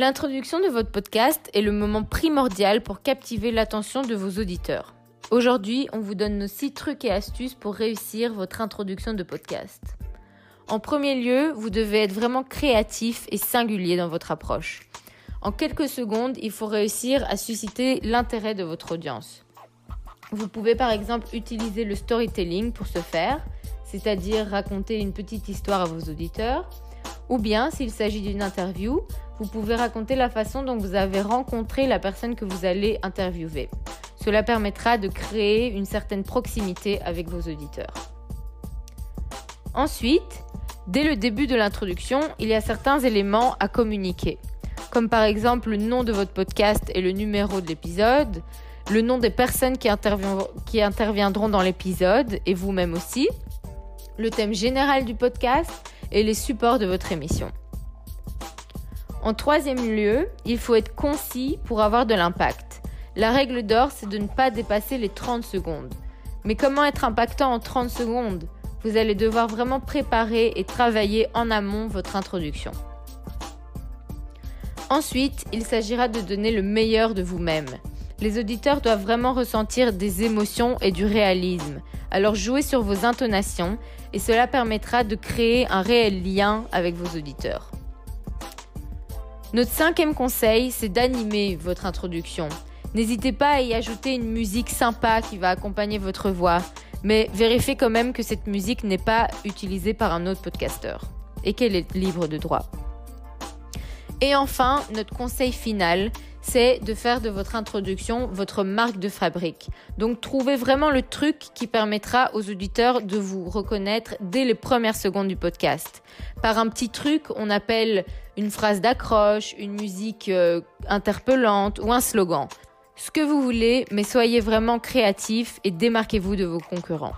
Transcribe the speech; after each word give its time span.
L'introduction 0.00 0.60
de 0.60 0.68
votre 0.68 0.90
podcast 0.90 1.50
est 1.52 1.60
le 1.60 1.72
moment 1.72 2.04
primordial 2.04 2.82
pour 2.82 3.02
captiver 3.02 3.50
l'attention 3.50 4.00
de 4.00 4.14
vos 4.14 4.40
auditeurs. 4.40 4.94
Aujourd'hui, 5.30 5.88
on 5.92 6.00
vous 6.00 6.14
donne 6.14 6.38
nos 6.38 6.46
6 6.46 6.72
trucs 6.72 7.04
et 7.04 7.10
astuces 7.10 7.52
pour 7.52 7.74
réussir 7.74 8.32
votre 8.32 8.62
introduction 8.62 9.12
de 9.12 9.22
podcast. 9.22 9.82
En 10.68 10.78
premier 10.78 11.16
lieu, 11.16 11.52
vous 11.52 11.68
devez 11.68 12.04
être 12.04 12.14
vraiment 12.14 12.42
créatif 12.42 13.26
et 13.30 13.36
singulier 13.36 13.98
dans 13.98 14.08
votre 14.08 14.30
approche. 14.30 14.88
En 15.42 15.52
quelques 15.52 15.90
secondes, 15.90 16.38
il 16.40 16.50
faut 16.50 16.66
réussir 16.66 17.22
à 17.28 17.36
susciter 17.36 18.00
l'intérêt 18.02 18.54
de 18.54 18.64
votre 18.64 18.92
audience. 18.92 19.44
Vous 20.32 20.48
pouvez 20.48 20.76
par 20.76 20.92
exemple 20.92 21.26
utiliser 21.34 21.84
le 21.84 21.94
storytelling 21.94 22.72
pour 22.72 22.86
ce 22.86 23.00
faire, 23.00 23.44
c'est-à-dire 23.84 24.46
raconter 24.46 24.98
une 24.98 25.12
petite 25.12 25.50
histoire 25.50 25.82
à 25.82 25.84
vos 25.84 26.10
auditeurs, 26.10 26.70
ou 27.28 27.36
bien 27.36 27.70
s'il 27.70 27.90
s'agit 27.90 28.22
d'une 28.22 28.42
interview, 28.42 29.02
vous 29.40 29.46
pouvez 29.46 29.74
raconter 29.74 30.16
la 30.16 30.28
façon 30.28 30.62
dont 30.62 30.76
vous 30.76 30.94
avez 30.94 31.22
rencontré 31.22 31.86
la 31.86 31.98
personne 31.98 32.34
que 32.34 32.44
vous 32.44 32.66
allez 32.66 32.98
interviewer. 33.02 33.70
Cela 34.22 34.42
permettra 34.42 34.98
de 34.98 35.08
créer 35.08 35.72
une 35.72 35.86
certaine 35.86 36.24
proximité 36.24 37.00
avec 37.00 37.28
vos 37.30 37.50
auditeurs. 37.50 37.94
Ensuite, 39.72 40.44
dès 40.88 41.04
le 41.04 41.16
début 41.16 41.46
de 41.46 41.56
l'introduction, 41.56 42.20
il 42.38 42.48
y 42.48 42.54
a 42.54 42.60
certains 42.60 42.98
éléments 43.00 43.56
à 43.60 43.68
communiquer, 43.68 44.38
comme 44.90 45.08
par 45.08 45.22
exemple 45.22 45.70
le 45.70 45.78
nom 45.78 46.04
de 46.04 46.12
votre 46.12 46.32
podcast 46.32 46.90
et 46.94 47.00
le 47.00 47.12
numéro 47.12 47.62
de 47.62 47.68
l'épisode, 47.68 48.42
le 48.90 49.00
nom 49.00 49.16
des 49.16 49.30
personnes 49.30 49.78
qui, 49.78 49.88
interviendront 49.88 51.48
dans 51.48 51.62
l'épisode 51.62 52.40
et 52.44 52.52
vous-même 52.52 52.92
aussi, 52.92 53.28
le 54.18 54.28
thème 54.28 54.52
général 54.52 55.06
du 55.06 55.14
podcast 55.14 55.70
et 56.12 56.22
les 56.22 56.34
supports 56.34 56.78
de 56.78 56.84
votre 56.84 57.12
émission. 57.12 57.50
En 59.22 59.34
troisième 59.34 59.94
lieu, 59.94 60.28
il 60.46 60.58
faut 60.58 60.74
être 60.74 60.94
concis 60.94 61.58
pour 61.64 61.82
avoir 61.82 62.06
de 62.06 62.14
l'impact. 62.14 62.80
La 63.16 63.32
règle 63.32 63.62
d'or, 63.62 63.90
c'est 63.90 64.08
de 64.08 64.16
ne 64.16 64.26
pas 64.26 64.50
dépasser 64.50 64.96
les 64.96 65.10
30 65.10 65.44
secondes. 65.44 65.92
Mais 66.44 66.54
comment 66.54 66.84
être 66.84 67.04
impactant 67.04 67.52
en 67.52 67.58
30 67.58 67.90
secondes? 67.90 68.44
Vous 68.82 68.96
allez 68.96 69.14
devoir 69.14 69.46
vraiment 69.46 69.78
préparer 69.78 70.54
et 70.56 70.64
travailler 70.64 71.26
en 71.34 71.50
amont 71.50 71.86
votre 71.86 72.16
introduction. 72.16 72.70
Ensuite, 74.88 75.44
il 75.52 75.66
s'agira 75.66 76.08
de 76.08 76.20
donner 76.20 76.50
le 76.50 76.62
meilleur 76.62 77.12
de 77.14 77.22
vous-même. 77.22 77.68
Les 78.20 78.38
auditeurs 78.38 78.80
doivent 78.80 79.02
vraiment 79.02 79.34
ressentir 79.34 79.92
des 79.92 80.24
émotions 80.24 80.78
et 80.80 80.92
du 80.92 81.04
réalisme. 81.04 81.82
Alors 82.10 82.34
jouez 82.34 82.62
sur 82.62 82.82
vos 82.82 83.04
intonations 83.04 83.76
et 84.14 84.18
cela 84.18 84.46
permettra 84.46 85.04
de 85.04 85.14
créer 85.14 85.66
un 85.68 85.82
réel 85.82 86.22
lien 86.22 86.64
avec 86.72 86.94
vos 86.94 87.18
auditeurs. 87.18 87.69
Notre 89.52 89.72
cinquième 89.72 90.14
conseil, 90.14 90.70
c'est 90.70 90.88
d'animer 90.88 91.56
votre 91.56 91.84
introduction. 91.84 92.48
N'hésitez 92.94 93.32
pas 93.32 93.50
à 93.54 93.60
y 93.60 93.74
ajouter 93.74 94.14
une 94.14 94.30
musique 94.30 94.70
sympa 94.70 95.22
qui 95.22 95.38
va 95.38 95.50
accompagner 95.50 95.98
votre 95.98 96.30
voix, 96.30 96.62
mais 97.02 97.28
vérifiez 97.34 97.74
quand 97.74 97.90
même 97.90 98.12
que 98.12 98.22
cette 98.22 98.46
musique 98.46 98.84
n'est 98.84 98.96
pas 98.96 99.26
utilisée 99.44 99.92
par 99.92 100.12
un 100.12 100.28
autre 100.28 100.40
podcasteur 100.40 101.02
et 101.42 101.52
qu'elle 101.52 101.74
est 101.74 101.92
libre 101.96 102.28
de 102.28 102.36
droit? 102.36 102.70
Et 104.20 104.36
enfin, 104.36 104.82
notre 104.94 105.16
conseil 105.16 105.50
final, 105.50 106.12
c'est 106.52 106.80
de 106.80 106.94
faire 106.94 107.20
de 107.20 107.28
votre 107.28 107.54
introduction 107.54 108.26
votre 108.26 108.64
marque 108.64 108.98
de 108.98 109.08
fabrique. 109.08 109.68
Donc 109.98 110.20
trouvez 110.20 110.56
vraiment 110.56 110.90
le 110.90 111.00
truc 111.00 111.38
qui 111.54 111.68
permettra 111.68 112.30
aux 112.34 112.50
auditeurs 112.50 113.02
de 113.02 113.18
vous 113.18 113.48
reconnaître 113.48 114.16
dès 114.20 114.44
les 114.44 114.56
premières 114.56 114.96
secondes 114.96 115.28
du 115.28 115.36
podcast. 115.36 116.02
Par 116.42 116.58
un 116.58 116.66
petit 116.66 116.88
truc, 116.88 117.26
on 117.36 117.50
appelle 117.50 118.04
une 118.36 118.50
phrase 118.50 118.80
d'accroche, 118.80 119.54
une 119.58 119.80
musique 119.80 120.28
euh, 120.28 120.60
interpellante 120.88 121.78
ou 121.78 121.92
un 121.92 122.00
slogan. 122.00 122.48
Ce 122.96 123.12
que 123.12 123.20
vous 123.20 123.40
voulez, 123.40 123.84
mais 123.92 124.02
soyez 124.02 124.40
vraiment 124.40 124.80
créatif 124.80 125.60
et 125.62 125.70
démarquez-vous 125.70 126.34
de 126.34 126.46
vos 126.46 126.58
concurrents. 126.58 127.14